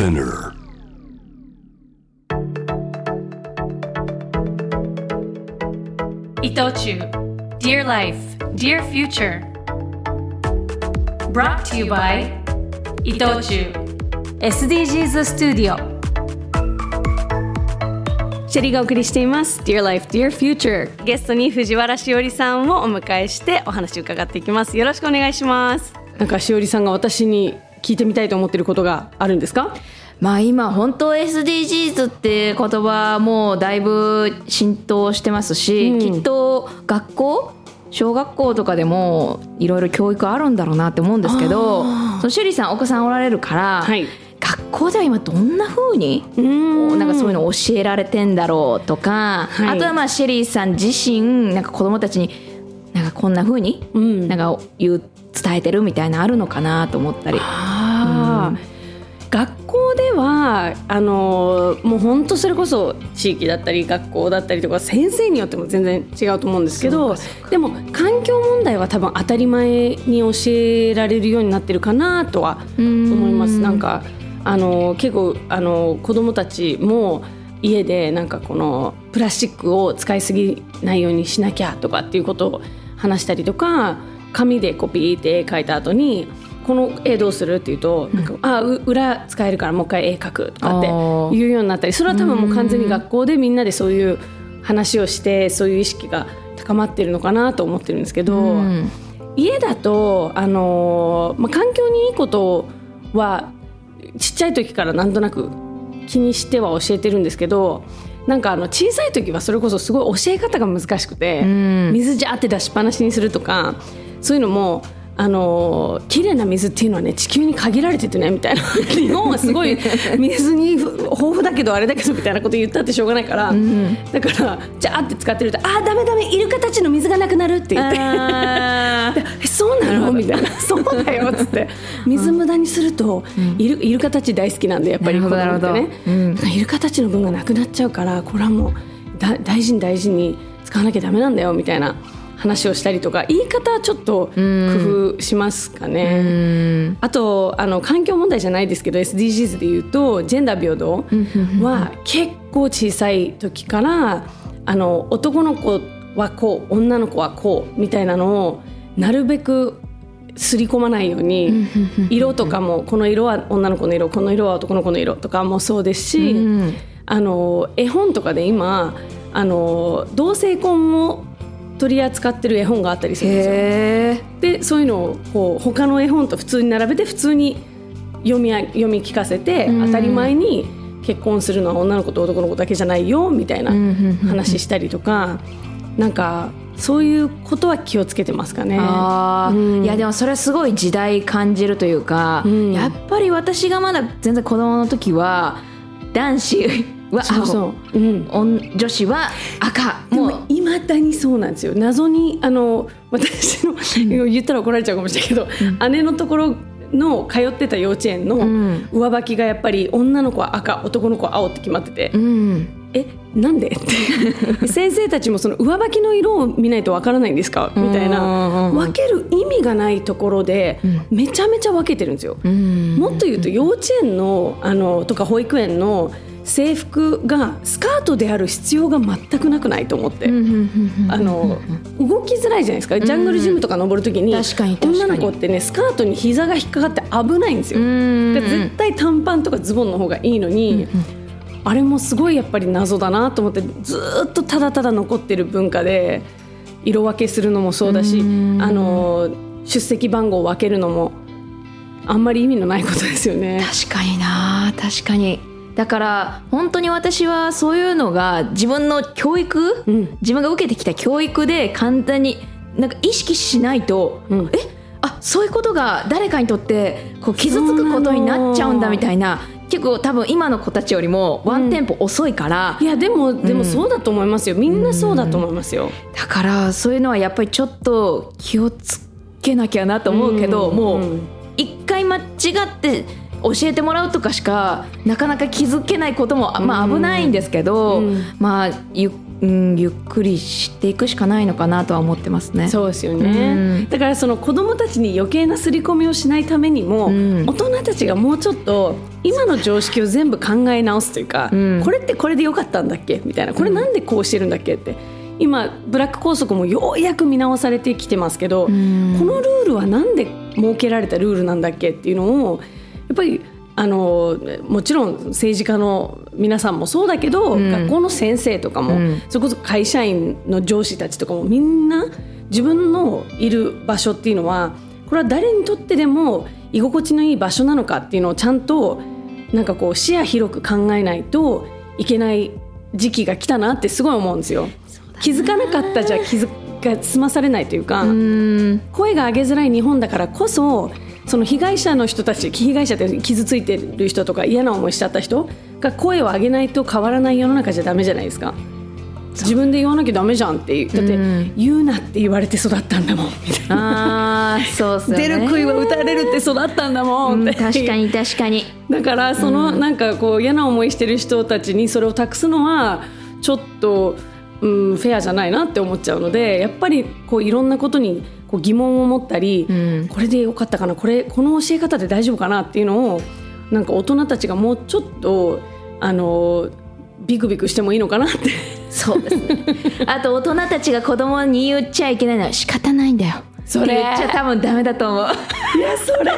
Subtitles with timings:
[0.00, 0.54] Spinner.
[6.40, 6.98] 伊藤忠
[7.58, 8.16] Dear Life,
[8.54, 9.42] Dear Future.
[11.34, 12.32] Brought to you by
[13.04, 13.72] 伊藤忠
[14.40, 15.76] SDGs スタジオ
[18.48, 19.60] シェリーがお送りしています。
[19.60, 21.04] Dear Life, Dear Future.
[21.04, 24.78] ゲストに藤原しおりさんをお迎えしてお話を伺っていきます。
[24.78, 25.92] よろしくお願いします。
[26.16, 29.74] なんかしおりさんが私に聞いてみたいと思っていることがあるんですか？
[30.20, 35.98] まあ今本当 SDGs って言葉もうだいぶ浸透してますし、うん。
[35.98, 37.52] きっと学校
[37.90, 44.06] 小学校とかでもいろいろ教育あるんだろうなって思うんですけどその趣里さんお子さんおられるから、はい。
[44.38, 46.98] 学校では今どんな風にうん。
[46.98, 49.68] なんかそういうの教えられてんだろうとか、はい。
[49.70, 52.30] あとはまあシェリーさん自身なんか子供たちに
[52.92, 54.28] なんかこんな風にうん。
[54.28, 57.40] なんか言う伝えてるみたいなあるのかなと思ったり。
[59.30, 59.78] 学校
[60.10, 67.14] ではあのもう本当それこそ地域だったり学校だったりとか先生によっても全然違うと思うんですけど
[67.48, 73.60] でも環境問題は多分当たり前に教えられるようになってるかなとは思います。
[73.60, 74.02] なんか
[74.42, 77.22] あの結構あの子どもたちも
[77.62, 82.62] 家でなんかこのプラスチックを使いすぎないようにしなきゃとかっていうことを
[82.96, 83.98] 話したりとか
[84.32, 86.26] 紙でコピーって絵描いた後に
[86.70, 90.86] この絵どうするって言うと、なんかあう裏使えるからもう一回絵描くとかって
[91.36, 94.20] 言うようになったりそれは多分もう完全に学校でみんなでそういう
[94.62, 98.88] 話をしてそういう意識が高まってるのかなと思ってるんですけど、うん。
[99.34, 102.68] 家だと、あのーまあ、環境にいいこと
[103.14, 103.50] は
[104.16, 105.50] ちっちゃい時からなんとなく
[106.06, 107.82] 気にしては教えてるんですけど
[108.28, 111.92] なんかあの小さい時はそれこそすごい教え方が難しくて、ん。
[111.94, 113.74] 水ジャーって出しっぱなしにするとか
[114.20, 114.84] そういうのも。
[115.16, 118.62] あのー綺麗な水っていうのはね地球に限られててねみたいな。
[118.88, 119.76] 日本はすごい
[120.18, 123.54] 水に豊富だけどあれだけどみたいなこと言ったってしょうがないから、
[124.12, 127.96] だからジャーって使ってると「あーダメダメイルカたちの水がなくなる」って言って。
[129.46, 130.12] そうなの？
[130.12, 131.68] みたいな そうだよっつって。
[132.06, 133.22] 水無駄にすると、
[133.58, 136.38] イルイルカたち大好きなんでやっぱり子供ってね、うん。
[136.54, 138.72] イルカたちの分がなくなっちゃうからこれはもう
[139.18, 141.94] だ大事に大事に使わなきゃダメなんだよみたいな
[142.40, 146.22] 話をしたりとか言い方はちょっと工夫しますかね。
[146.24, 146.28] う
[146.92, 146.98] ん。
[147.02, 151.04] あとあの環境問題じゃないですけど SDGs で言うとジェンダー平等
[151.62, 154.24] は結構小さい時から
[154.64, 155.82] あの男の子
[156.16, 158.62] はこう女の子はこうみたいなのを
[158.96, 159.78] なるべく
[160.34, 161.66] 刷り込まないように
[162.08, 166.74] 色とかもこの色は女の子の色この色は男の子の色とかもそうですし、うん。
[167.04, 168.94] あの絵本とかで今
[169.32, 171.24] あの同性婚を
[171.80, 174.24] 取り扱ってる絵本があったりするんですよ。
[174.40, 177.56] でそういうのをこう他の絵本と普通に並べて普通に
[178.22, 179.86] 読みあ読み聞かせてうん。
[179.86, 180.68] 当たり前に
[181.02, 183.72] 結婚するのは女の子と男の子だけじゃないよみたいな
[184.28, 185.40] 話したりとか
[185.96, 188.76] なんかそういうことは気をつけてますかね。
[188.76, 189.84] うん。
[189.84, 192.72] いやでもそれはすごい時代感じるというか、うん。
[192.72, 195.58] やっぱり私がまだ全然子供の時は
[196.12, 196.68] 男子
[197.12, 197.46] は青そう。
[197.46, 200.00] そう、うん、女女子は赤。
[200.10, 201.72] でもうもいまだにそうなんですよ。
[201.74, 203.74] 謎にあの私の
[204.24, 205.46] 言ったら怒られちゃうかもしれないけど、
[205.88, 206.54] 姉のところ
[206.92, 208.88] の通ってた幼稚園のん。
[208.92, 212.68] 上履きがやっぱり女の子は赤男の子は青って決まってて、うん。
[212.92, 213.68] えなんで？
[213.68, 213.70] っ
[214.58, 217.72] て先生たちもその上履きの色を見ないとわからないんですか？
[217.76, 218.68] みたいな。
[218.70, 222.36] うん分ける意味がないところでめちゃめちゃ分けてるんですよ。
[222.42, 222.96] うん。
[222.96, 226.10] もっと言うと幼稚園のあのとか保育園の
[226.44, 230.26] 制服がスカートである必要が全くなくないと思って。
[230.26, 230.30] あ
[231.18, 231.58] の
[231.98, 232.98] 動きづらいじゃないですか。
[232.98, 237.80] ジャングルジムとか登るときに女の子ってねスカートに膝が引っかかって危ないんですよ。
[237.80, 240.88] 絶対短パンとかズボンの方がいいのに、
[241.64, 246.22] あれもすごいやっぱり謎だなと思ってずーっとただただ残ってる文化で
[246.84, 249.30] 色分けするのもそうだし、うんあの
[249.66, 251.12] 出席番号を分けるのも
[252.06, 253.62] あんまり意味のないことですよね。
[253.62, 255.38] 確かにな確かに
[255.80, 260.18] だから本当に私はそういうのが自分の教育、うん。
[260.20, 262.36] 自分が受けてきた教育で簡単に
[262.76, 264.50] なんか意識しないと、うん。
[264.52, 264.58] え
[265.00, 269.40] あそういうことが誰かにとってこう傷つくことになっちゃうんだみたいな
[269.70, 274.56] 結構多分今の子たちよりもワンテンポ遅いから、いやでもでもそうだと思いますよ。
[274.56, 275.90] みんなそうだと思いますよ。
[276.14, 279.00] だからそういうのはやっぱりちょっと気をつ
[279.40, 280.76] けなきゃなと思うけど、うん。
[280.76, 281.20] もう
[281.56, 282.24] 一回間違っ
[282.82, 283.06] て
[283.42, 288.22] 教えてもらうとかしかなかなか気づけないことも、まあ、危ないんですけど、うん。
[288.38, 292.68] まあゆっうん、ゆっくり知っていくしかないのかなとは思ってますね。
[292.68, 293.88] そうですよね、うん。
[293.88, 297.46] だからその子供たちに余計な刷り込みをしないためにも、うん。
[297.46, 301.80] 大人たちがもうちょっと今の常識を全部考え直すというか、うん。
[301.82, 303.22] これってこれでよかったんだっけ？
[303.24, 303.54] みたいな。
[303.54, 304.94] これなんでこうしてるんだっけって。
[305.38, 309.16] 今ブラック校則もようやく見直されてきてますけど、うん。
[309.18, 312.66] このルールはなんで設けられたルールなんだっけっていうのをや
[313.12, 313.40] っぱり
[313.76, 317.70] あのもちろん政治家の皆さんもそうだけど、うん。
[317.70, 319.22] 学校の先生とかも、うん。
[319.28, 322.06] それこそ会社員の上司たちとかもみんな
[322.50, 324.72] 自分のいる場所っていうのは
[325.08, 329.00] これは誰にとってでも居心地のいい場所なのかっていうのをちゃんと
[329.52, 331.66] なんかこう視野広く考えないと
[331.98, 332.50] いけない
[332.94, 334.68] 時期が来たなってすごい思うんですよ。
[335.20, 336.48] 気づかなかったじゃ気づ
[336.80, 338.80] が済まされないというか、うん。
[338.92, 340.90] 声が上げづらい日本だからこそ
[341.30, 345.48] その被害者の人たち被害者って傷ついてる人とか嫌な思いしちゃった人
[345.78, 348.52] が声を上げないと変わらない世の中じゃダメじゃないですか。
[349.30, 353.26] 自分で言わなきゃダメじゃんってだってうん言うなって言われて育ったんだもん。
[353.26, 355.28] みたいな、あーそうっすよね。
[355.28, 358.64] 出る杭は打たれるって育ったんだもんうん確かに確かに。
[358.90, 363.04] だからそのなんかこう嫌な思いしてる人たちにそれを託すのは
[363.40, 364.16] ちょっと、
[364.60, 373.20] うん、フェアじゃないなって思っちゃうのでやっぱりこういろんなことにこう疑問を持ったり、うんこれでよかったかなこれこの教え方で大丈夫かなっていうのを
[373.70, 375.60] なんか大人たちがもうちょっと
[376.00, 376.70] あの
[377.20, 378.50] ビクビクしてもいいのかなって
[378.90, 379.64] そうですね。
[380.06, 383.34] あと大人たちが子供に言っちゃいけないのは仕方ないんだよ。
[383.64, 385.24] それ言っちゃ多分ダメだと思う。
[385.24, 386.32] いやそれ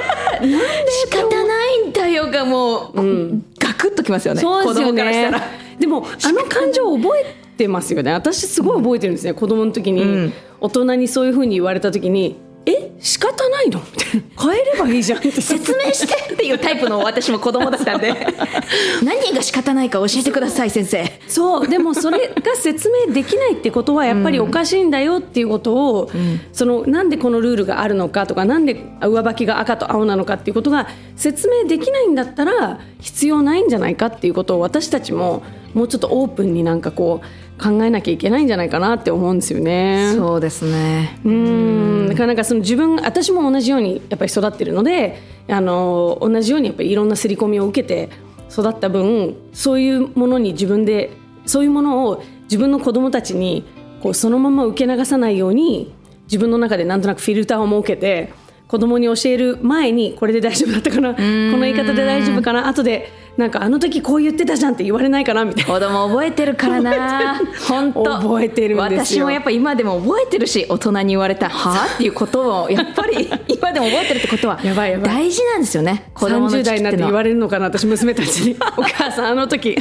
[0.88, 4.40] 仕方ないんだよがもう、んガクッときますよね。
[4.42, 5.42] そうですよ子供からしたねら。
[5.78, 8.12] でもあの感情を覚えてますよね。
[8.12, 10.32] 私すごい覚えてるんですね子供の時に、うん。
[10.60, 12.36] 大人にそういうふうに言われた時に
[12.66, 15.30] 「え仕方ないの?」みたいな「変えればいいじゃん」って。
[15.42, 18.14] 説明してっていうタイプの私も子供だったんで。
[19.02, 21.04] 何が仕方ないか教えてください先生。
[21.26, 21.68] そう。
[21.68, 26.10] でもそれが説明できないってことはやっぱりおかしいんだよっていうことを、
[26.52, 35.42] そのなんでこのルールがあるのかとかなんで上履きが赤と青なのかっていうことが説明できないんだったら必要ないんじゃないかっていうことを私たちも
[35.74, 40.12] もうちょっとオープンになんかこう考えなきゃいけないんじゃないかなって思うんですよね。
[40.14, 41.18] そうですね。
[41.24, 42.06] うん。
[42.08, 48.10] だからなんかその自分私も同じようにやっぱり育ってるのであの同じようにやっぱりいろんな刷り込みを受けて
[48.50, 51.10] 育った分そういうものに自分で
[51.46, 53.64] そういうものを自分の子供たちに
[54.02, 58.32] こうそのまま受け流さないように自分の中でなんとなくフィルターを設けて
[58.68, 65.72] 子供に教える前にこれで大丈夫だったかなこの言い方で大丈夫かな後でなんかあの時こう言ってたじゃんって言われないかなみたいな。
[65.72, 67.40] 子供覚えてるからな。
[67.66, 68.04] 本当。
[68.04, 74.58] 覚えてる私もやっぱ今でも覚えてるし大人に言われたはあっていうことをやっぱり 今でも覚えてるってことは
[75.02, 76.10] 大事なんですよね。
[76.12, 78.56] 子供の30時期代になって言われるのかな私娘たちに。
[78.76, 79.76] お母さんあの時。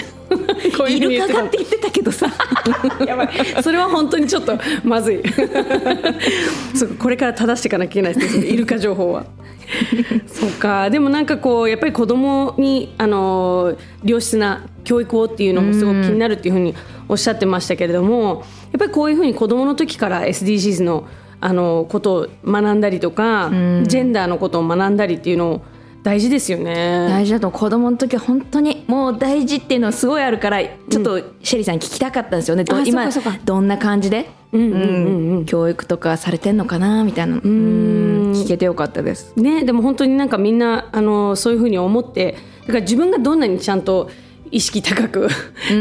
[0.78, 2.32] こういうふうに言ってたイルカがって言ってたけどさ。
[3.06, 3.30] やばい。
[3.62, 5.22] それは本当にちょっとまずい。
[6.74, 9.26] そうこれから正していかなきゃいけないですねイルカ情報は
[10.28, 10.90] そうか。
[10.90, 16.74] でもなんかこうやっぱり子供にあの良質な教育をっていうのもすごく気になるっていうふうに
[17.08, 21.06] おっしゃってましたけれどもやっぱりこういうふうに子供の時から SDGs の
[21.44, 25.62] あのことを学んだりとか、ジェンダーのことを学んだりっていうのを
[26.04, 27.08] 大事ですよね。
[27.10, 33.40] 大事だと子供の時は本当にもう大事っていうのはすごいあるからちょっとシェリーさんに聞きたかったんですよね、うかそうか。
[33.46, 35.46] どんな感じで、うんうんうんうん。
[35.46, 37.06] 教育とかされてんのかな？
[37.06, 37.36] みたいな。
[37.36, 38.34] うん。
[38.34, 39.32] 聞けてよかったです。
[39.38, 44.10] ね、でも本当になんかみんなあのそういうふうに思ってだから自分がどんなにちゃんと
[44.52, 45.30] 意識高く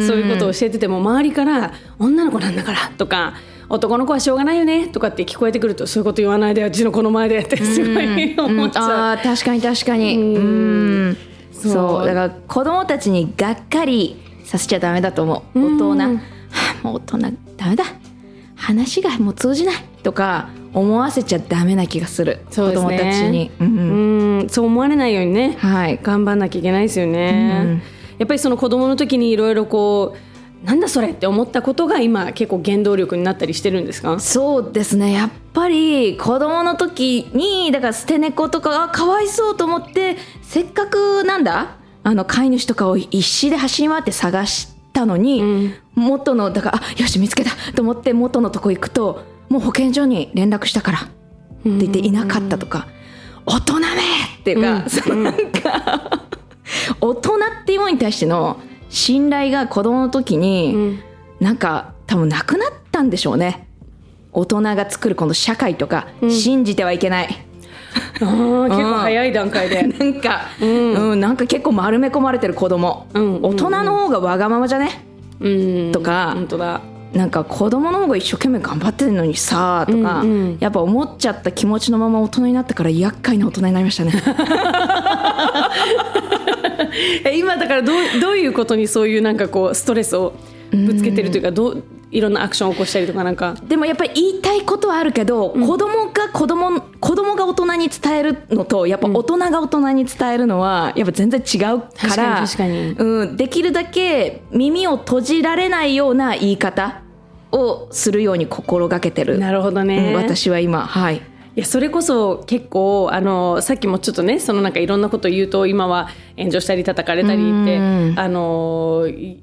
[0.06, 3.34] そういうことを教えてても周りから「女の子なんだから」とか
[3.68, 8.84] 「男の子はしょうがないよね」とかって聞こえてくるとそういうこと言わないでうちの子の前でってすごい思っちゃう。
[8.84, 10.16] あー確かに確かに。
[10.16, 12.06] うんそう。
[12.06, 15.58] だから子供たちにがっかりさせちゃダメだと思う。
[15.58, 16.20] 大人、うんは
[16.82, 17.36] あもう大人。
[17.56, 17.84] ダメだ。
[18.56, 22.74] 話がもう通じないとか思わせちゃダメな気がする、そうね。
[22.74, 23.78] 子供たちに、うん
[24.40, 24.48] うん。
[24.48, 25.98] そう思われないようにね、はい。
[26.02, 27.62] 頑張んなきゃいけないですよね。
[27.64, 27.82] うん
[28.20, 30.14] やっぱりその子供の時にいろいろこ
[30.62, 34.20] うなんだそれって思ったことが今結構原動力になったりしてるんですか？
[34.20, 35.14] そうですね。
[35.14, 40.18] やっぱり子供の時にだから捨て猫とかがかわいそうと思って
[40.50, 45.74] せっかくなんだあの飼い主とかを必死で走り回って探したのに、うん。
[45.94, 51.10] 元のだからあよし見つけたと思って元のとこ行くともう保健所に連絡したからって
[51.62, 52.88] 言っていなかったとか、
[53.46, 54.90] 大人めっていうか、うん。
[54.90, 56.26] そのなんか
[57.00, 57.30] 大人
[57.62, 61.00] っていうものに対しての信頼が子供の時に、うん。
[61.38, 63.68] なんか多分なくなったんでしょうね。
[64.32, 67.46] 大人が作るこの社会とか、信じてはいけない
[68.20, 69.82] 結構早い段階で。
[69.98, 70.66] なんか、う
[71.16, 71.20] ん。
[71.20, 75.04] なんか結構丸め込まれてる子供、うん大人の方がわがままじゃね、
[75.40, 75.92] うん。
[75.92, 76.80] とか本当だ。
[77.12, 80.56] なんか子供の方が一生懸命頑張ってるのにさとか、うんうん。
[80.60, 84.12] やっぱ思っちゃった気持ちのまま大人になってから厄介な大人になりましたね。
[87.24, 90.34] え今だからどうどういうことにそういうなんかこうストレスを
[90.70, 93.54] ぶつけてるというかどういろんなアクションを起こしたりとかなんか。
[93.62, 102.44] でもやっぱり言いたいことはあるけど、子供が子供子供が大人に伝えるのとやっぱ大人が大人に伝えるのはやっぱ全然違うから
[102.98, 107.02] うん、できるだけ耳を閉じられないような言い方
[107.52, 109.38] をするように心がけてる。
[109.38, 110.14] なるほどね、うん。
[110.14, 111.22] 私は今はい
[111.56, 118.14] いやそれこそ結構あのさっきもちょっとねそのなんかいろんなこと言うと今は炎上したり叩かれたりってうん。
[118.16, 119.40] あのい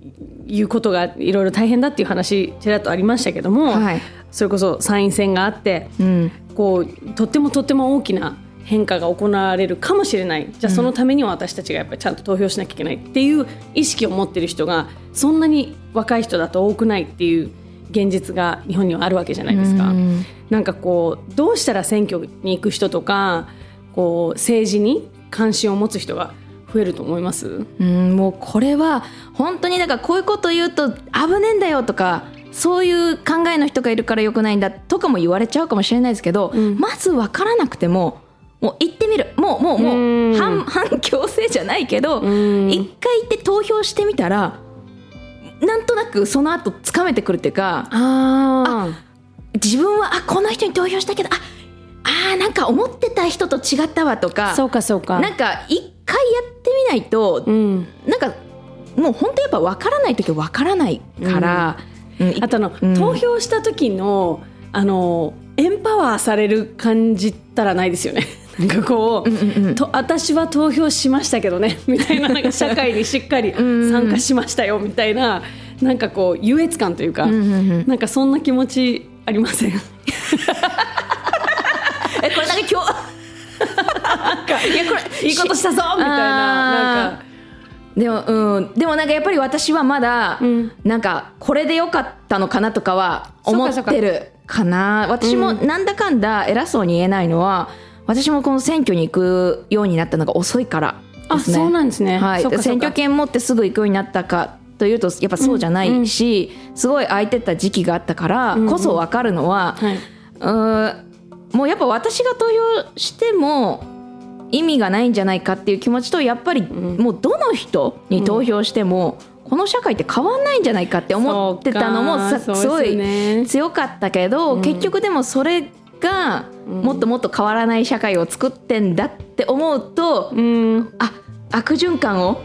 [0.48, 4.02] いうことがいろいろ大変だっていう話ちらっとありましたけども、はい。
[4.32, 6.32] それこそ参院選があってうん。
[6.56, 10.48] こうとってもとっても大きな変化が行われるかもしれない。
[10.52, 17.52] じゃあそのためには私たちがやっぱりちゃんと投票しなきゃいけないっていう意識を持ってる人がそんなに若い人だと多くないっていう
[17.90, 19.90] 現実が日本にはあるわけじゃないですか。
[19.90, 20.26] うん。
[20.50, 23.48] なんかこうどうしたら選挙に行く人とか
[23.94, 26.34] こう政治に関心を持つ人が
[26.74, 27.66] 増えると思います？
[27.80, 29.04] うんもうこれは
[29.34, 31.00] 本当にだからこういうこと言うと危
[31.42, 36.78] ねえんだよとかそういう考えの人がいるからよくないんだとかも言われちゃうかもしれないですけど、うん。
[36.78, 38.22] まず分からなくても
[38.60, 39.34] もう行ってみる。
[39.36, 42.70] もうもうもう反反強制じゃないけどうん。
[42.72, 44.60] 一回行って投票してみたら
[45.62, 48.90] なんとなくその後つかめてくるっていうかあ
[49.54, 51.38] 自分はあこの人に投票したけどあ
[52.04, 55.20] あーなんか思ってた人と違ったわとかそうかそうか。
[55.20, 57.88] なんか一回やってみないとうん。
[58.08, 58.34] なんか
[58.96, 61.78] もう本当やっぱ分からない時は分からないから、
[62.20, 62.96] うんいあとあの、うん。
[62.96, 68.26] 投票した時のあのエンパワーされる感じったらないですよね
[68.60, 69.76] なんかこう、うんうんうん。
[69.76, 73.92] と私は投票しましたけどね みたいななんか社会にしっかりん。
[73.92, 75.42] 参加しましたよみたいな
[75.82, 77.44] なんかこう優越感というか、うんうんう
[77.84, 77.84] ん。
[77.88, 79.74] なんかそんな気持ちありません？
[82.24, 82.88] えこれなんか今日
[84.74, 87.24] いやこれいいことしたぞみたいななんか。
[87.96, 88.74] でもうん。
[88.76, 90.72] でもなんかやっぱり私はまだ、うん。
[90.84, 95.08] なんかこれでよかったのかなとかは思ってるかな。
[95.10, 97.70] 私もなんだかんだ偉そうに言えないのは、
[98.08, 101.56] 私もこの選挙に行くようになったのが遅いからあですね。
[101.56, 102.18] そうなんですね。
[102.18, 108.70] はい、選挙権持ってすぐ行くようになったかというとやっぱそうじゃないし、すごい空いてた時期があったからんうん。
[108.70, 109.96] こそ分かるのは、はい。
[109.96, 111.08] うーん
[111.54, 113.84] もうやっぱ私が投票しても
[114.52, 130.94] 意味がないんじゃないかっていう気持ちとやっぱりもうどの人に投票しても、この社会って変わんないんじゃないかって思ってたのもすごい強かったけど、結局でもそれがもっともっと変わらない社会を作ってんだって思うと、うん。
[131.00, 131.12] あ
[131.52, 132.42] 悪循環を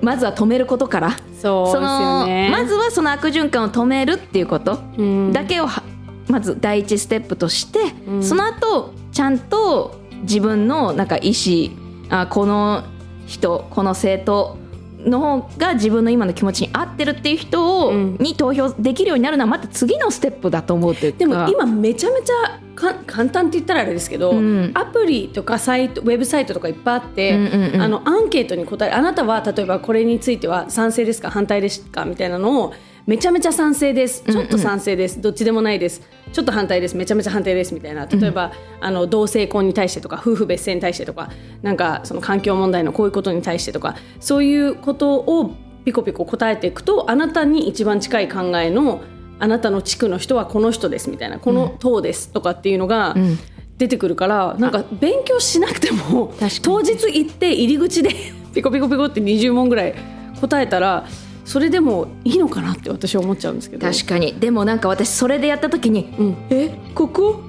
[0.00, 1.10] まずは止めることから。
[1.40, 2.50] そうですよね。
[2.50, 4.78] のまずはその悪循環を止めるっていうこと。
[4.96, 5.32] うん。
[5.32, 5.82] だけをは
[6.28, 8.22] まず第一ステップとして、うん。
[8.22, 11.70] その後ちゃんと自分のなんか意思
[12.10, 12.84] あこの
[13.26, 14.56] 人この政党
[15.04, 18.16] の方が自分の今の気持ちに合ってるっていう人を、うん。
[18.18, 21.18] に投票できるようになるのはまた次のステップだと思うというか。
[21.18, 24.70] でも今めちゃめちゃか簡単って言ったらあれですけど、うん。
[24.74, 27.82] アプリとかサイトウェブサイトとかいっぱいあって、うんうんうん。
[27.82, 28.96] あのアンケートに答える。
[28.96, 32.72] あなたは例えばこれについては賛成ですか反対ですかみたいなのを
[33.06, 34.24] めちゃめちゃ賛成です。
[34.24, 36.00] ちょっと賛成です、どっちでもないです。
[36.32, 36.96] ちょっと反対です。
[36.96, 37.74] めちゃめちゃ反対です。
[37.74, 38.06] みたいな。
[38.06, 41.30] 例えば、あの同性婚に対してとか夫婦別姓に対してとか
[41.62, 49.02] なんかその環境問題のこういうことに対してとかそういうことをピコピコ答えていくとあなたに一番近い考えの
[49.38, 51.10] あなたの地区の人はこの人です。
[51.10, 51.38] みたいな。
[51.38, 52.30] この党です。
[52.30, 53.38] とかっていうのがん。
[53.76, 56.32] 出てくるから、なんか勉強しなくても
[56.62, 58.10] 当日行って入り口で
[58.54, 59.94] ピコピコピコって20問ぐらい
[60.40, 61.04] 答えたら
[61.44, 63.86] それでもいいのかなって私は思っちゃうんですけど。
[63.86, 64.34] 確かに。
[64.34, 67.40] でもなんか私それでやった時にうん「えここ?」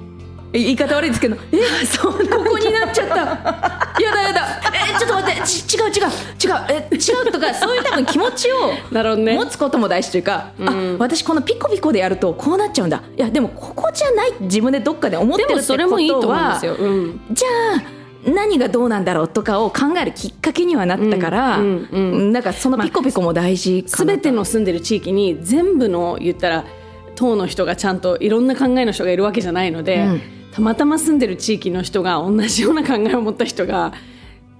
[0.52, 1.86] え言い方悪いですけど「え？
[1.86, 3.14] そうここになっちゃった。
[4.02, 4.60] やだやだ。
[4.72, 5.42] えちょっと待って。
[5.46, 5.90] ち違う違う。
[5.92, 6.88] 違う。
[6.90, 9.34] え違う」とかそういう多分気持ちを なるほどね。
[9.34, 10.68] 持つことも大事というか、うん。
[10.68, 13.02] あ私このピコピコでやるとこうなっちゃうんだ。
[13.16, 17.48] いやでもここじゃない自分でどっかで思ってでもるってそれもいいとことは思うんですよ、うん、じゃ
[17.78, 17.95] あ
[18.26, 26.64] 何がどうなんだろうとかを考えるきっかけにはなったから、うんうんうんなんかそのピコピコも大事かな全ての住んでる地域に全部の言ったら
[27.14, 30.20] 党の人がちゃんといろんな考えの人がいるわけじゃないので、うん。
[30.52, 33.92] たまたま住んでる地域の人が同じような考えを持った人が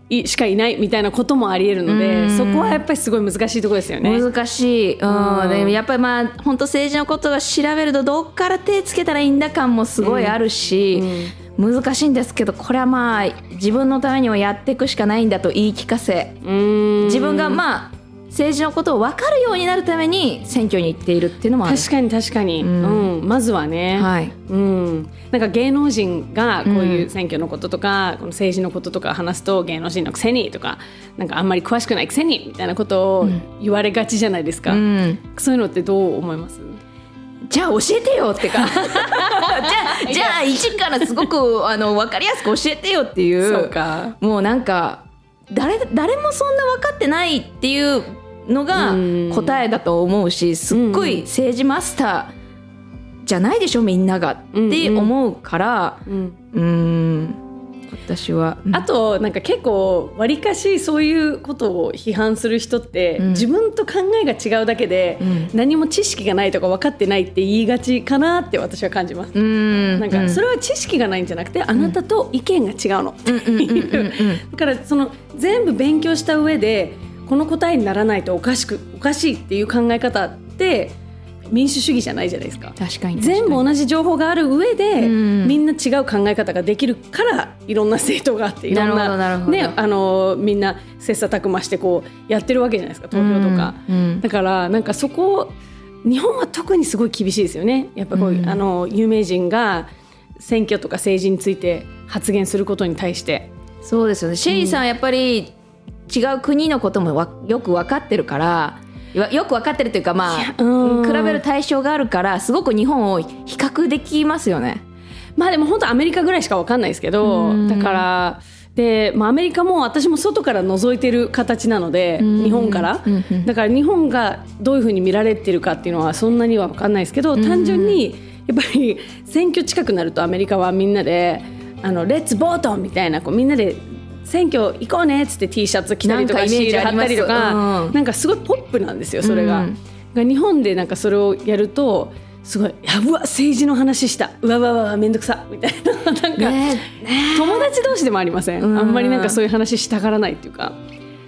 [0.08, 2.37] いしかいないみたいなこともありえるので、うん。
[2.37, 4.20] そこはやっぱりすごい難しいところですよね。
[4.20, 5.42] 難しい、うん。
[5.42, 11.02] うんでもやっぱりまあ本当政治のことが調べるとどっから手つけたらいいんだ感もすごいあるし、
[11.58, 17.04] 難しいんですけどこれはまあ自分のためにはやっていくしかないんだと言い聞かせうん。
[17.06, 17.96] 自分がまあ
[18.28, 21.78] 政治のことを分かるようになるために選挙に行っているっていうのもある。
[21.78, 23.20] 確かに確かに、ううん。
[23.22, 24.30] んまずはね、はい。
[24.50, 30.76] うん、なんか芸能人がこういう選挙のこととか、この政治のこととか話すと芸能人のくせにとか
[31.16, 33.28] なんかあんまり詳しくないくせにみたいなことを
[33.62, 35.18] 言われがちじゃないですか、うん。
[35.38, 36.60] そういうのってどう思います？
[37.49, 38.67] じゃあ教えてよってか。
[38.69, 38.83] じゃ
[40.11, 43.71] あじゃあ一からすごくあの分かりやすく教えてよっていう
[44.21, 45.05] もうなんか
[45.53, 48.03] 誰誰もそんな分かってないっていう
[48.49, 49.31] のがうん。
[49.35, 52.25] 答えだと思うしすっごい政治マスター
[53.26, 54.37] じゃないでしょみんながっ
[54.71, 57.35] て思うからうん
[58.06, 58.16] うーん。
[58.16, 58.58] 私は。
[58.72, 63.28] あとなんか結構わりかしそういうことを批判する人って、うん。
[63.30, 65.50] 自分と考えが違うだけで、うん。
[65.54, 69.32] 何も知識がないとか分かってないって言いがちかなって私は感じます。
[69.34, 70.00] うん。
[70.00, 73.10] なんかそれは知識がないんじゃなくて、あなたと意見が違うの。
[73.10, 76.94] っていうだからその全部勉強した上で
[77.28, 80.90] この答えにならないとおかしくおかしいっていう考え方って
[81.50, 82.73] 民主主義じゃないじゃないですか。
[82.79, 83.21] 確かに。
[83.21, 85.49] 全部同じ情報がある上で、うん。
[85.49, 94.21] みんな違う考え方ができるからいろんな政党があっていろんなねあのみんな切磋琢磨してこうやってるわけじゃないですか投票とか、うんうん。
[94.21, 95.53] だからなんかそこ
[96.05, 97.88] 日本は特にすごい厳しいですよね。
[97.95, 98.49] やっぱこういう、うん。
[98.49, 99.88] あの有名人が
[100.38, 103.50] 選挙とか政治について発言することに対して。
[103.83, 104.37] そうですよね。
[104.37, 105.53] シェリーさんはやっぱり
[106.15, 108.81] 違う国のこともわよく分かってるから
[109.16, 111.04] よよく分かってるというかまあうん。
[111.04, 114.82] 比べる対象があるからすごく日本を比較できますよね。
[115.37, 117.68] まあでも本当アメリカぐらいしかわかんないですけど、うん。
[117.68, 118.40] だから
[118.75, 122.44] で、まあ、アメリカも私も外から覗いてる形なので、うん。
[122.44, 128.14] 日本から、うんうんだから日本がどういうふうに見られてるかっていうのはそんなには分かんないですけど、単純に
[128.46, 131.42] やっぱり選挙近くなるとアメリカはみんなで
[131.82, 133.75] 「あのレッツボート!」みたいなこうみんなで
[134.26, 137.92] 選挙行こうねっつって T シャツ着たりとかシール貼ったりとか、うん。
[137.92, 139.61] なんかすごいポップなんですよそれが。
[139.61, 139.76] うん。
[140.14, 144.33] が日本でなんかそれをやるとすごい「やうわ政治の話した。
[144.42, 145.92] うわうわうわめんどくさ」みたいな。
[146.12, 146.80] なんか、ね
[147.38, 148.78] 友達同士でもありません、うん。
[148.78, 150.73] あんまりなんかそういう話したがらないっていうか、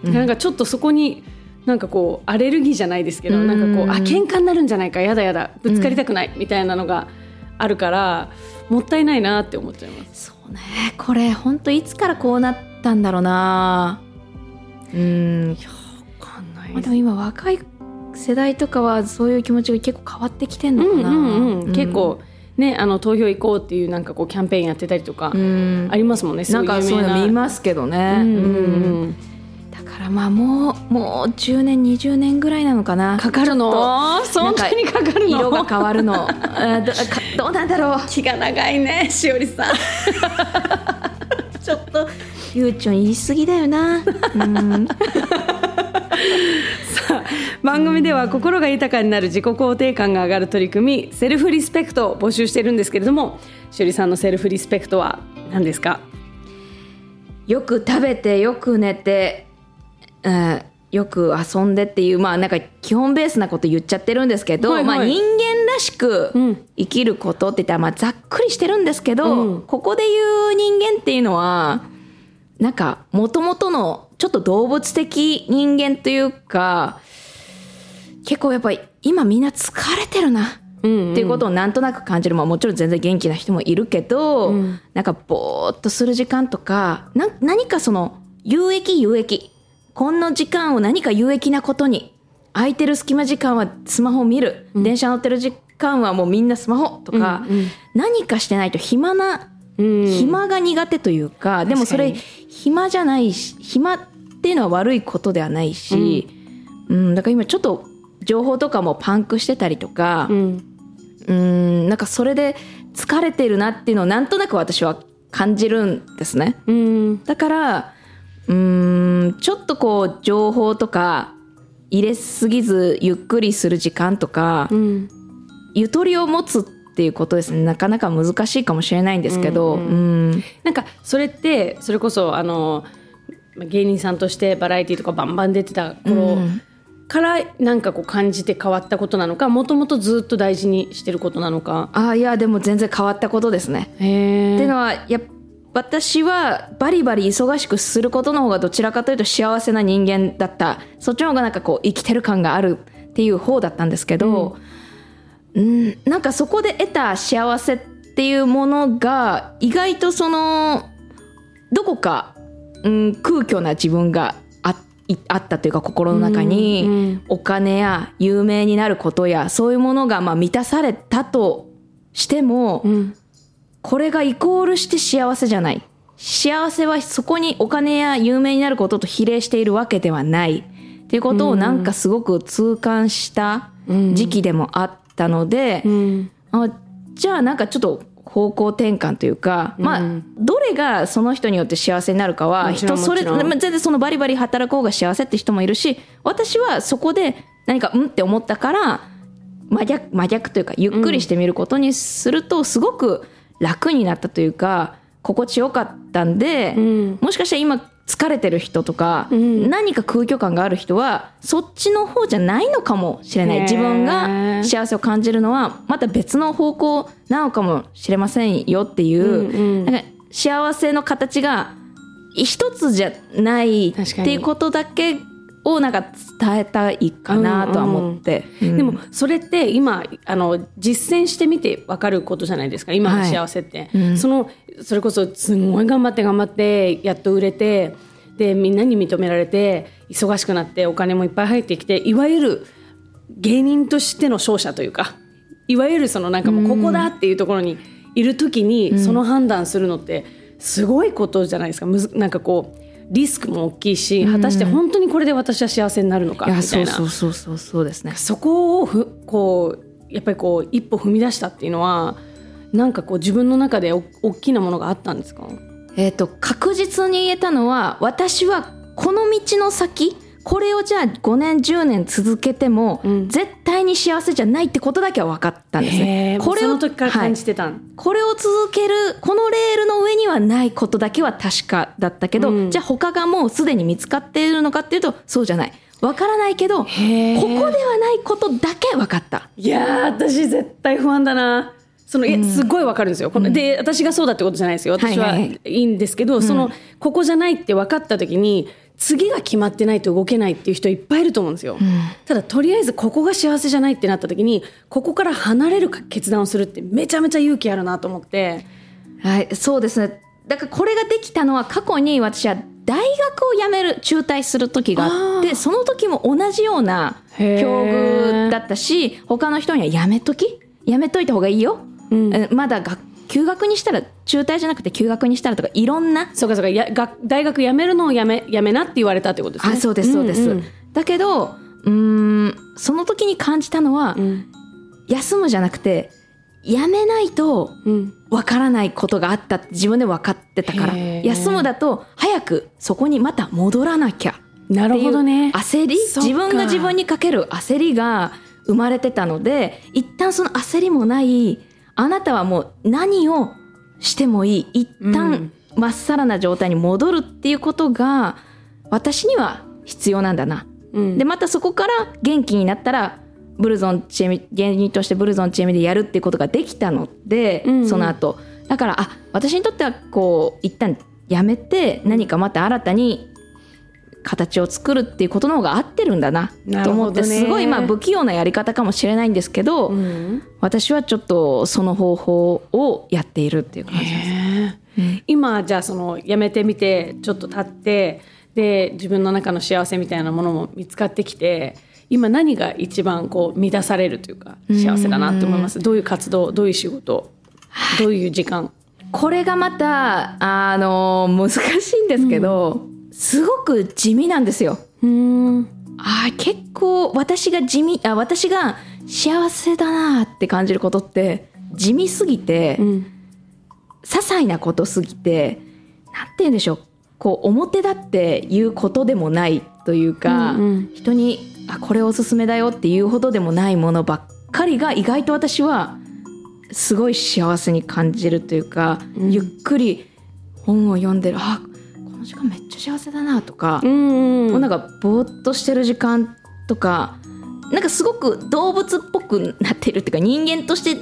[0.03, 1.23] なんかちょっとそこに
[1.67, 3.47] なんかこうアレルギーじゃないですけど、うん。
[3.47, 7.07] なんかこうあ喧嘩になるんじゃないかやだやだぶつかりたくないみたいなのが
[7.59, 8.29] あるから、
[8.69, 10.27] もったいないなって思っちゃいます。
[10.27, 10.61] そうね。
[10.97, 14.01] これ本当いつからこうなったんだろうな。
[14.95, 15.51] うん。
[15.51, 15.57] わ
[16.27, 17.59] かんないまあでも今若い
[18.15, 22.21] 世代とかはそういう気持ちが結構変わってきてんのうんかな、うんうん、結構
[22.57, 25.89] ねあの投票行こうっていうなんかこうキャンペーンやってたりとかうん。
[25.91, 26.45] ありますもんね。
[26.49, 26.63] な。
[26.63, 28.53] んかそういうの見ますけどね、うんうんうん。
[28.53, 29.17] うん
[29.71, 33.17] だからまあもうもう10年20年ぐらいなのかな。
[33.17, 34.25] かかるの？
[34.25, 35.39] そんなにかかるの？
[35.39, 36.29] 色が変わるの。
[36.29, 36.99] あ どか
[37.37, 38.01] どうなんだろう。
[38.09, 41.18] 気が長いねしおりさん
[41.69, 42.09] ちょっと
[42.55, 43.99] ゆうちょん言い過ぎだよな。
[43.99, 44.89] うん。
[47.63, 53.39] 番組では心が豊かになる自己肯定感が上がる取り組みセルフリスペクトを募集してるんですけれども
[53.71, 55.19] しおりさんのセルフリスペクトは
[55.53, 56.01] 何ですか？
[57.47, 59.47] よく食べてよく寝て、
[60.23, 64.99] うん、よく遊んでっていうまあなんか基本ベースなこと言っちゃってるんですけど、はいはい。
[64.99, 66.67] まあ、人間らしくうん。
[66.77, 69.63] 生きることって言ったらまあざっくりしてるんですけど、うん。
[69.63, 71.83] ここで言う人間っていうのは
[72.59, 77.01] なんかもともとのちょっと動物的人間というか
[78.27, 80.61] 結構やっぱり今みんな疲れてるな。
[80.81, 84.81] うんっていうことをなんとなく感じる、まあ、もちろん全然元気な人もいるけど、うん。
[84.95, 89.51] なんかぼーっとする時間とかな何かその有益有益。
[89.95, 92.15] こんな時間を何か有益なことに
[92.53, 100.07] 空いてる隙間時間はスマホを見る、電車乗ってる時間はもうみんなスマホとか、うんうん何かしてないと暇なうん。
[100.07, 103.99] 暇が苦手というか、でもそれ暇じゃないし暇っ
[104.43, 106.29] ていうのは悪いことではないし、
[106.89, 107.15] うん。
[107.15, 107.87] だから今ちょっと
[108.25, 110.65] 情報とかもパンクしてたりとか、うん。
[111.27, 112.57] うんなんかそれで
[112.95, 114.99] 疲れてるなっていうのをなんとなく私は
[115.31, 116.57] 感じるんですね。
[116.67, 117.25] うん。
[117.25, 117.93] だから
[118.47, 121.35] うーんちょっとこう情報とか
[121.91, 125.09] 入れすぎずゆっくりする時間とか、うん。
[125.75, 126.63] ゆとりを持つっ
[126.97, 127.63] ていうことですね。
[127.63, 130.45] なかなか難しいかもしれないんですけど、ううんん。
[130.65, 132.85] なんかそれってそれこそあの
[133.57, 136.61] まあ芸人さんとしてバラエティとかバンバン出てた頃うん。
[137.09, 141.89] からなんかこう感じて変わったことなのかもともとずっと大事にしてることなのか。
[141.95, 143.91] あいやでも全然変わったことですね。
[143.99, 145.23] へっていうのはやっ
[145.75, 150.81] 私はバリバリ忙しくすることの方がどちらかというと幸せな人間だった。
[150.99, 154.57] そっちの方がなんかこう生きてる感があるっていう方だったんですけど、
[155.55, 160.89] うん、なんかそこで得た幸せっていうものが意外とその
[161.73, 162.35] どこか、
[162.85, 164.77] うん、空虚な自分があっ
[165.09, 167.25] いあったというか心の中に、うんうん。
[167.29, 171.69] お金や有名になることやそういうものがまあ満たされたと
[172.13, 173.15] しても、うん
[173.89, 175.83] これがイコールして幸せじゃない。
[176.19, 180.59] 幸せはそこにお金や有名になることと比例しているわけではない。
[180.59, 183.71] っていうことをなんかすごく痛感した
[184.13, 186.31] 時期でもあったので、うん。
[186.53, 186.69] あ
[187.15, 190.03] じゃあなんかちょっと方向転換というか、まあ
[190.37, 199.09] どれがその人によって幸せになるかは人それ全然そのバリバリ働く方が幸せって人もいるし私はそこで何かうんって思ったから
[199.71, 203.27] 真逆真逆というかゆっくりしてみることにするとすごく
[203.59, 207.19] 楽になったというか心地よかったんで、ん。
[207.21, 209.69] もしかしたら今疲れてる人とか、ん。
[209.69, 213.61] 何か空虚感がある人はそっちの方じゃないのかもしれない。
[213.63, 219.85] 自分が幸せを感じるのはまた別の方向なのかもしれませんよっていう、うんうん。
[219.85, 221.75] なんか幸せの形が
[222.35, 225.17] 一つじゃないっていうことだけ
[225.65, 226.05] をなんか
[226.41, 232.93] 伝えたいかなとは思って、うんでもそれって今あの実践してみて分かることじゃないですか。
[232.93, 234.19] 今の幸せって、うん。
[234.19, 234.51] その
[234.83, 237.95] それこそすんごい頑張って頑張ってやっと売れて
[238.37, 242.67] でみんなに認められて忙しくなってお金もいっぱい入ってきていわゆる
[243.31, 245.15] 芸人としての勝者というか
[245.67, 247.79] いわゆるそのなんかもうここだっていうところに
[248.15, 250.25] いる時にその判断するのって
[250.59, 251.87] すごいことじゃないですか。
[251.87, 256.63] むずなんかこうリスクも大きいし果たして本当にこれで私は幸せになるのかみたいな。
[256.63, 258.13] そうそうそうそうそうですね。
[258.17, 262.17] そこをふこうやっぱりこう一歩踏み出したっていうのは
[262.73, 265.49] なんかこう自分の中でお大きなものがあったんですか？
[265.97, 270.17] えっ、と確実に言えたのは私はこの道の先
[270.49, 273.29] これをじゃあ5年10年続けても、うん。
[273.29, 276.35] 絶対に幸せじゃないってことだけは分かったんですへね。
[276.37, 282.71] えこれをその時からはい感じてたん、これを続けるこのレールの上にはないことだけは確かだったけど、うん。
[282.71, 285.73] じゃあ他がもうすでに見つかっているのかっていうとそうじゃない。
[286.01, 289.51] 分からないけどここではないことだけ分かった。
[289.55, 291.75] いやー私絶対不安だな。
[292.07, 294.95] そのいやすごいわかるんですよ、こので私がそうだってことじゃないですよ。
[294.95, 295.61] 私ははいはい。
[295.67, 298.67] いいんですけど、そのここじゃないって分かった時に
[298.99, 301.79] 次が決まってないと動けないっていう人いっぱいいると思うんですよ、
[302.27, 308.67] ただとりあえずここが幸せじゃないってなった時にここから離れる決断をするってめちゃめちゃ勇気あるなと思って。
[309.23, 310.21] はい、そうですね。
[310.47, 320.61] だからこれができたのは過去に私は大学を辞める中退する時があってその時も同じような境遇だったし他の人にはやめとき？
[320.87, 321.81] やめといた方がいいよ、
[322.11, 322.35] うん。
[322.35, 326.69] えまだ学休学にしたら中退じゃなくて休学にしたらとかいろんなそうかそうか。
[326.69, 329.73] やが大学辞めるのをやめやめなって言われたってことですね。
[329.75, 330.65] あそうですそうです、んん。
[330.93, 334.47] だけどうーんその時に感じたのは、うん。
[335.09, 336.11] 休むじゃなくて
[336.65, 338.13] やめないとうん。
[338.31, 341.27] わからないことがあったって自分で分かってたからへー。
[341.27, 344.35] 休むだと早くそこにまた戻らなきゃ
[344.69, 345.51] なるほどね。
[345.55, 348.33] 焦り自分が自分にかける焦りが
[348.67, 351.59] 生まれてたので一旦その焦りもない
[351.99, 353.51] あなたはもう何を
[353.99, 354.83] してもいい。
[354.83, 358.37] 一旦まっさらな状態に戻るっていうことが
[358.89, 360.65] 私には必要なんだな。
[360.93, 361.19] うん。
[361.19, 363.19] でまたそこから元気になったら
[363.59, 367.89] ブルゾンチーム芸人としてブルゾンチームでやるっていうことができたので、うんうん。
[367.89, 368.39] その後。
[368.69, 370.97] だからあ私にとってはこう一旦
[371.29, 373.28] やめて何かまた新たに
[374.23, 380.43] 形を作るっていうことの方が合ってるんだななと思ってねすごいまあ不器用なやり方かもしれないんですけど、うん。
[380.61, 384.13] 私はちょっとその方法をやっているっていう感じです。
[384.15, 388.21] へえ今じゃあその辞めてみてちょっと経って
[388.55, 391.77] で自分の中の幸せみたいなものも見つかってきて
[392.11, 395.79] 今何が一番こう満たされるというか幸せだなって思います？
[395.79, 397.31] どういう活動どういう仕事
[397.99, 398.73] どういう時間？
[399.13, 402.87] これがまたあの難しいんですけど、
[403.19, 404.79] すごく地味なんですよ。
[405.03, 405.69] うん。
[405.99, 408.77] あー結構私が地味あ私が
[409.09, 413.07] 幸せだなって感じることって地味すぎて、うん。
[414.05, 415.59] 些細なことすぎて
[416.15, 416.79] なんて言うんでしょう。
[417.19, 420.91] こう表だって言うことでもないというか、うんうん。
[420.95, 425.99] 人にあこれおすすめだよっていうほどでもないものばっかりが意外と私は
[426.71, 429.33] すごい幸せに感じるというか、うん。
[429.33, 430.09] ゆっくり
[430.63, 431.39] 本を読んでる。
[431.41, 431.68] あこ
[432.19, 437.19] の時間めっちゃ幸せだなとか、うんもうなんかぼーっとしてる時間とか
[437.71, 441.01] なんかすごく動物っぽくなってるっていうか人間として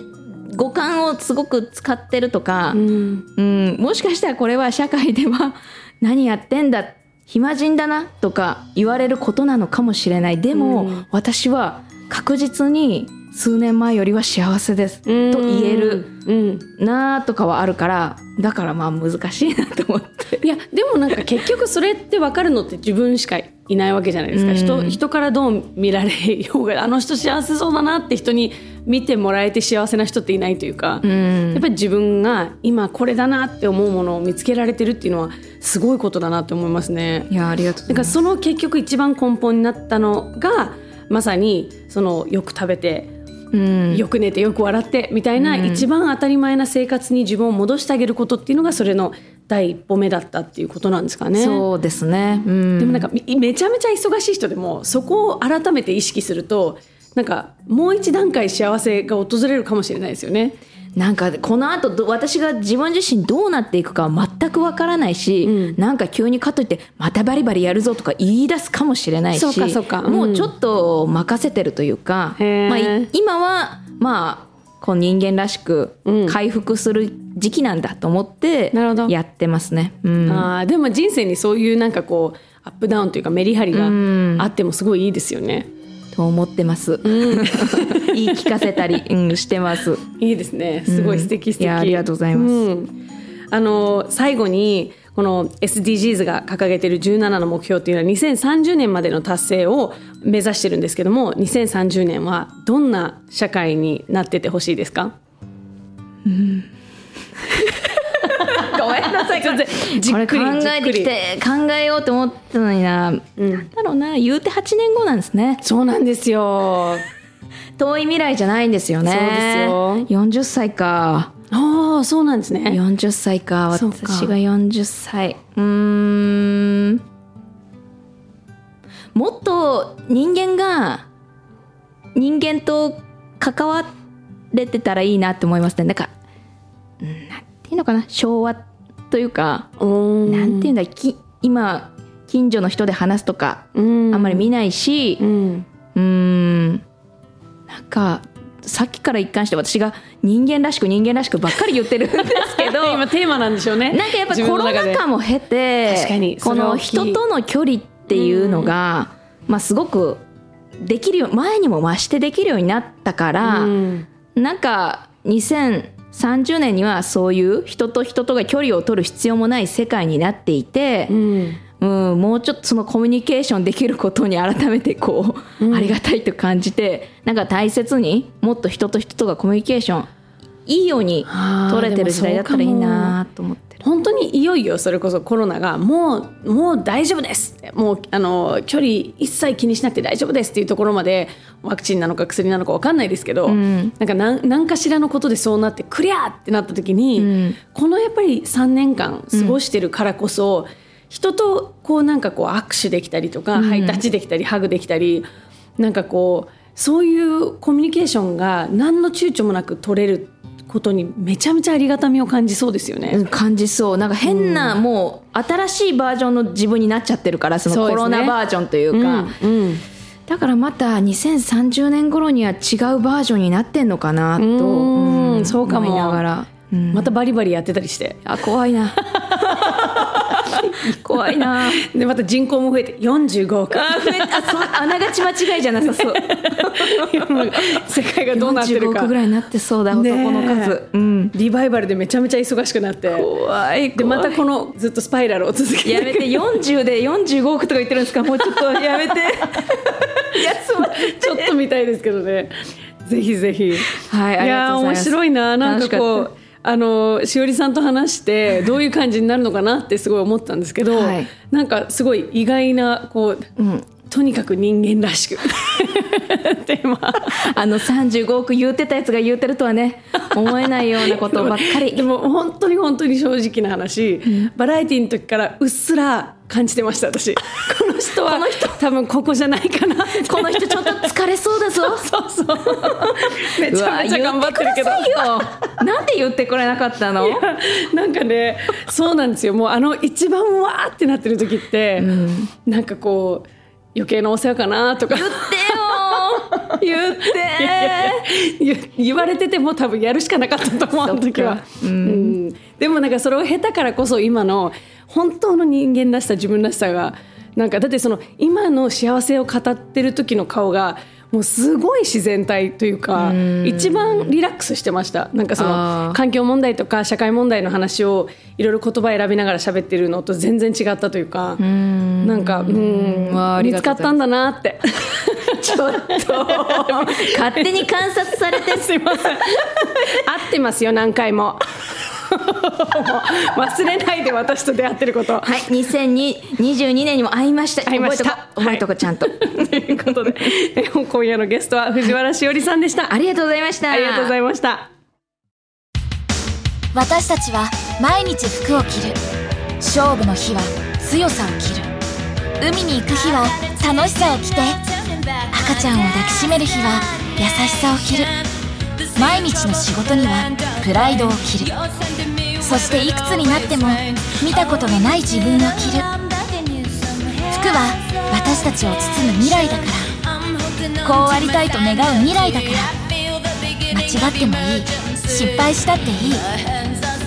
[0.57, 3.27] 五感をすごく使ってるとか、うん。
[3.37, 5.55] うん、もしかしたらこれは社会では
[6.01, 10.41] 何やってんだ暇人だなとか言われることなのかもしれない。
[10.41, 11.07] でも、うん。
[11.11, 16.07] 私は確実に数年前よりは幸せです、と言える。
[16.27, 16.59] うん。
[16.79, 20.41] なとかはあるからだからまあ難しいなと思って。
[20.43, 24.57] いやでもなんか結局それって分かるのって自分しかいないわけじゃないですか、うん。
[24.57, 28.53] 人人からどう見られようがあの人幸せそうだなって人に
[28.87, 31.53] 見てもらえて幸せな人っていないというか、うん。
[31.53, 37.27] やっぱり自分が今これだなって思うものを見つけられてるっていうのはすごいことだなって思いますね。
[37.31, 40.73] いやありがとうだかその結局一番根本になったのが
[41.09, 43.16] まさにそのよく食べて
[43.53, 49.13] うんよく寝てよく笑ってみたいな、うん一番当たり前な生活に自分を戻してあげることっていうのがそれの
[49.49, 51.45] 第一歩目だったっていうことなんですかね。
[51.45, 56.79] そうですね、うん、でもなんかみめちゃめちゃ忙しい人でもそこを改めて意識すると
[57.15, 60.55] なんかもう一段階幸せが訪れるかもしれないですよね。
[60.97, 65.75] なんかこの後ど私が自分自身どうなっていくかは全くわからないし、うん。
[65.77, 70.01] なんか急にかといってまたバリバリやるぞとか言い出すかもしれないしそうかそうか。
[70.01, 70.13] うん。
[70.13, 76.27] もうちょっと任せてるというか、まあ、い今はまあこう人間らしくうん。
[76.29, 78.73] 回復する時期なんだと思って
[79.09, 79.93] やってますね。
[80.03, 80.33] うん。
[80.33, 84.37] あーでも人生にそういうなんかこうアップダウンというかメリハリがうん。
[84.41, 85.69] あってもすごいいいですよね。
[86.15, 86.99] と思ってます。
[88.17, 89.97] 言い聞かせたり、 うん、してます。
[90.19, 90.83] いいですね。
[90.87, 91.65] すごい素敵素敵。
[91.65, 93.07] いやありがとうございますうん
[93.49, 105.15] あの最後にこの SDGs が掲げている17の目標っていうのは2030年までの達成を目指してるんですけども2030年はどんな社会になっててほしいですか？
[108.79, 109.43] ごめんなさい。
[109.43, 109.65] ちょっと
[110.01, 113.21] じっくりえてきて考えようと思ったのにな、なん
[113.71, 116.97] だろうな言うて8年後なんですねそうなんですよ。
[117.79, 119.11] 遠い未来じゃないんですよね。
[119.69, 121.33] そうです40歳か。
[121.51, 122.61] ああそうなんですね。
[122.71, 123.69] 40歳か。
[123.69, 125.37] 私が40歳。
[125.57, 125.63] うー
[126.95, 127.01] ん。
[129.15, 131.07] もっと人間が
[132.15, 133.01] 人間と
[133.39, 133.85] 関わ
[134.53, 135.85] れてたらいいなって思いますね。
[135.85, 136.11] なんか
[137.01, 138.05] うんなんていうのかな。
[138.09, 138.55] 昭和
[139.11, 141.93] というかなんていうんだき今
[142.27, 144.15] 近所の人で話すとかうん。
[144.15, 145.67] あんまり見ないしうん。
[145.95, 146.03] うー
[146.73, 146.83] ん
[147.67, 148.23] なんか
[148.63, 153.93] さっきから一貫して私が人間らしく人間らしくばっかり言ってるんですけど 今テーマなんでしょうね。
[153.93, 159.09] なんかやっぱコロナ禍も経てこの人との距離っていうのが、
[159.47, 160.17] まあすごく
[160.81, 164.07] できるよ前にも増してできるようになったから、うん。
[164.35, 180.09] なんか2030年にはそういう人と人とが距離を取る必要もない世界になっていてう、んうん、もうちょっとそのコミュニケーションできることに改めてこう、ありがたいと感じてなんか大切にもっと人と人とがコミュニケーション
[180.67, 181.25] いいように
[181.71, 183.85] 取れてる時代だったらいいなと思ってる。
[183.85, 187.57] 本当にいよいよそれこそコロナがもうもう大丈夫です。
[187.73, 191.29] もうあの距離一切気にしなくて大丈夫ですっていうところまで
[191.63, 193.93] ワクチンなのか薬なのか分かんないですけど、ん。
[193.99, 197.55] なんか何何かしらのことでそうなってクリアーってなった時に、ん。
[197.73, 200.67] このやっぱり3年間過ごしてるからこそ、
[201.17, 205.25] 人とこうなんかこう握手できたりとか、ハイタッチできたりハグできたり
[205.79, 210.29] なんかこうそういうコミュニケーションが何の躊躇もなく取れる
[210.69, 213.13] ことにめちゃめちゃありがたみを感じそうですよね。
[213.15, 213.97] うん感じそう。
[213.97, 219.27] なんか変な、もう新しいバージョンの自分になっちゃってるからそのコロナバージョンというか。
[219.43, 219.77] うんうん。
[220.27, 222.59] だからまた2030年頃には違う
[223.01, 225.97] バージョンになってんのかなと、うんそうかも。
[225.97, 226.93] ながら、うん。
[226.93, 228.17] またバリバリやってたりして。
[228.25, 228.93] あ怖いな
[231.03, 231.71] 怖いな。
[231.95, 233.81] でまた人口も増えて45億。
[233.81, 236.15] あ増えあそうあながち間違いじゃなさそう。
[237.89, 239.01] 世界がどうなって45るか。
[239.01, 243.09] 億ぐらいになってそうだ男の数、うん、リバイバルでめちゃめちゃ忙しくなって。
[243.11, 248.23] 怖いでまたこのずっとスパイラルを続けてやめて40で45億とか言ってるんですか？
[248.23, 249.15] もうちょっとやめて。
[251.21, 252.49] ちょっと見たいですけどね。
[253.09, 253.73] ぜひぜひ。
[254.11, 255.05] はいありがやー面とうございます。
[255.05, 255.57] 白いな。
[255.57, 256.31] なんかこう
[256.69, 261.27] あのしおりさんと話してどういう感じになるのかなってすごい思ったんですけど、はい。
[261.53, 263.85] なんかすごい意外なこう、うん
[264.17, 265.37] とにかく人間らしく。
[266.65, 266.99] テーマ
[267.55, 270.03] あの35億言うてたやつが言うてるとはね
[270.35, 271.93] 思えないようなことばっかり。
[271.95, 274.23] でも本当に本当に正直な話、
[274.57, 277.35] バラエティの時からうっすら感じてました私。
[277.35, 277.41] こ
[277.93, 278.41] の人は。
[278.81, 279.97] 多分ここじゃないかな
[280.31, 281.83] この人ちょっと疲れそうだぞ。
[282.01, 282.59] そうそう。
[283.61, 284.91] めちゃめちゃ頑張ってるけど。
[285.85, 287.29] なんで言ってくれなかったの？
[287.93, 288.57] なんかね
[288.89, 289.53] そうなんですよ。
[289.53, 292.03] もうあの一番わーってなってる時って、
[292.67, 293.56] なんかこう
[293.97, 295.17] 余計なお世話かなとか。
[295.17, 297.23] 言ってよ言って。
[297.59, 301.63] いやいや言言われてても多分やるしかなかったと思うあの時は
[302.79, 304.73] でもなんかそれを経たからこそ今の
[305.07, 307.15] 本当の人間らしさ自分らしさが
[307.55, 310.99] なんかだってその今の幸せを語ってる時の顔が
[311.37, 313.31] もうすごい自然体というか
[313.67, 315.29] 一番リラックスしてました。
[315.35, 324.81] なんかその環境問題とか社会問題の話をいろいろ言葉選びながら喋ってるのと全然違ったというかなんかうん見つかったんだなって。
[325.61, 325.93] ちょっ
[326.27, 326.47] と。
[327.39, 328.79] 勝手に観察されて。
[328.79, 329.33] すいません。
[329.33, 329.39] 合っ
[330.51, 331.59] てますよ何回も。
[333.57, 335.35] 忘れないで私と出会ってること。
[335.35, 337.83] はい2022年にも会いました。
[337.83, 340.35] 会いました覚えとこ、はい、ちゃんとということで
[340.91, 343.13] 今夜のゲストは藤原しおりさんでした。
[343.13, 343.93] ありがとうございました。
[343.93, 344.91] ありがとうございました。
[346.95, 349.13] 私たちは毎日服を着る。
[349.77, 350.61] 勝負の日は
[350.99, 351.85] 強さを着る。
[352.73, 353.47] 海に行く日は
[353.85, 354.61] 楽しさを着て
[355.53, 357.03] 赤ちゃんを抱きしめる日は
[357.39, 358.25] 優しさを着る。
[359.21, 360.51] 毎日の仕事には
[360.83, 361.73] プライドを着る。
[362.63, 363.89] そしていくつになっても
[364.43, 366.26] 見たことのない自分を着る
[367.67, 367.91] 服は
[368.33, 371.07] 私たちを包む未来だから。
[371.07, 372.73] こうありたいと願う未来だから。
[373.11, 374.87] 間違ってもいい。
[375.27, 376.35] 失敗したっていい。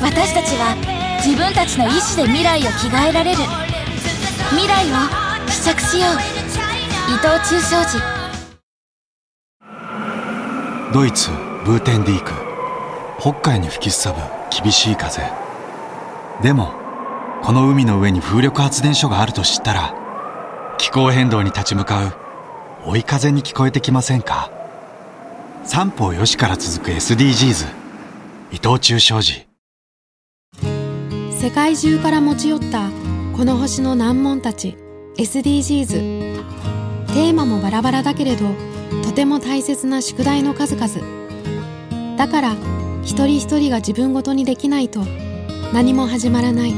[0.02, 0.76] 私たちは
[1.26, 3.38] 自分たちの意志で未来を着替えられる。
[4.52, 4.96] 未来を
[5.50, 6.14] 試着しよう。
[7.12, 8.00] 伊藤忠商事。
[10.94, 11.30] ドイツ
[11.66, 12.32] ブーテンディーク。
[13.20, 14.22] 北海に吹きすさぶ
[14.64, 15.22] 厳しい風。
[16.42, 16.72] でも
[17.44, 20.09] この海の上に風力発電所があると知ったら
[20.80, 24.50] 気候変動に立ち向かう追い風に聞こえてきませんか？
[25.66, 27.68] 三方よしから続く SDGs
[28.54, 29.46] 伊藤忠商事。
[31.40, 32.90] 世界中から持ち寄った
[33.36, 34.78] この星の難問たち。
[35.18, 36.38] SDGs
[37.08, 38.46] テーマもバラバラだけれど
[39.04, 42.16] とても大切な宿題の数々。
[42.16, 42.56] だから
[43.04, 45.02] 一人一人が自分ごとにできないと
[45.74, 46.74] 何も始まらない。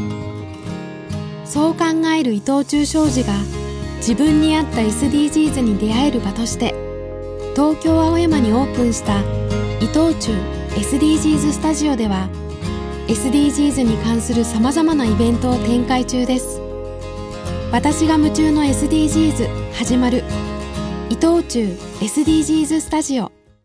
[1.45, 1.85] そう考
[2.17, 3.33] える伊藤忠商事が
[4.01, 6.73] 自分に合った SDGs に出会える場として
[7.55, 9.21] 東京青山にオープンした
[9.79, 10.33] 伊藤忠
[10.71, 12.27] SDGs スタジオでは
[13.07, 16.61] SDGs に関するさまざまなイベントを展開中です。
[17.71, 20.23] 私が夢中の SDGs 始まる
[21.09, 23.40] 伊藤忠 SDGs スタジオ。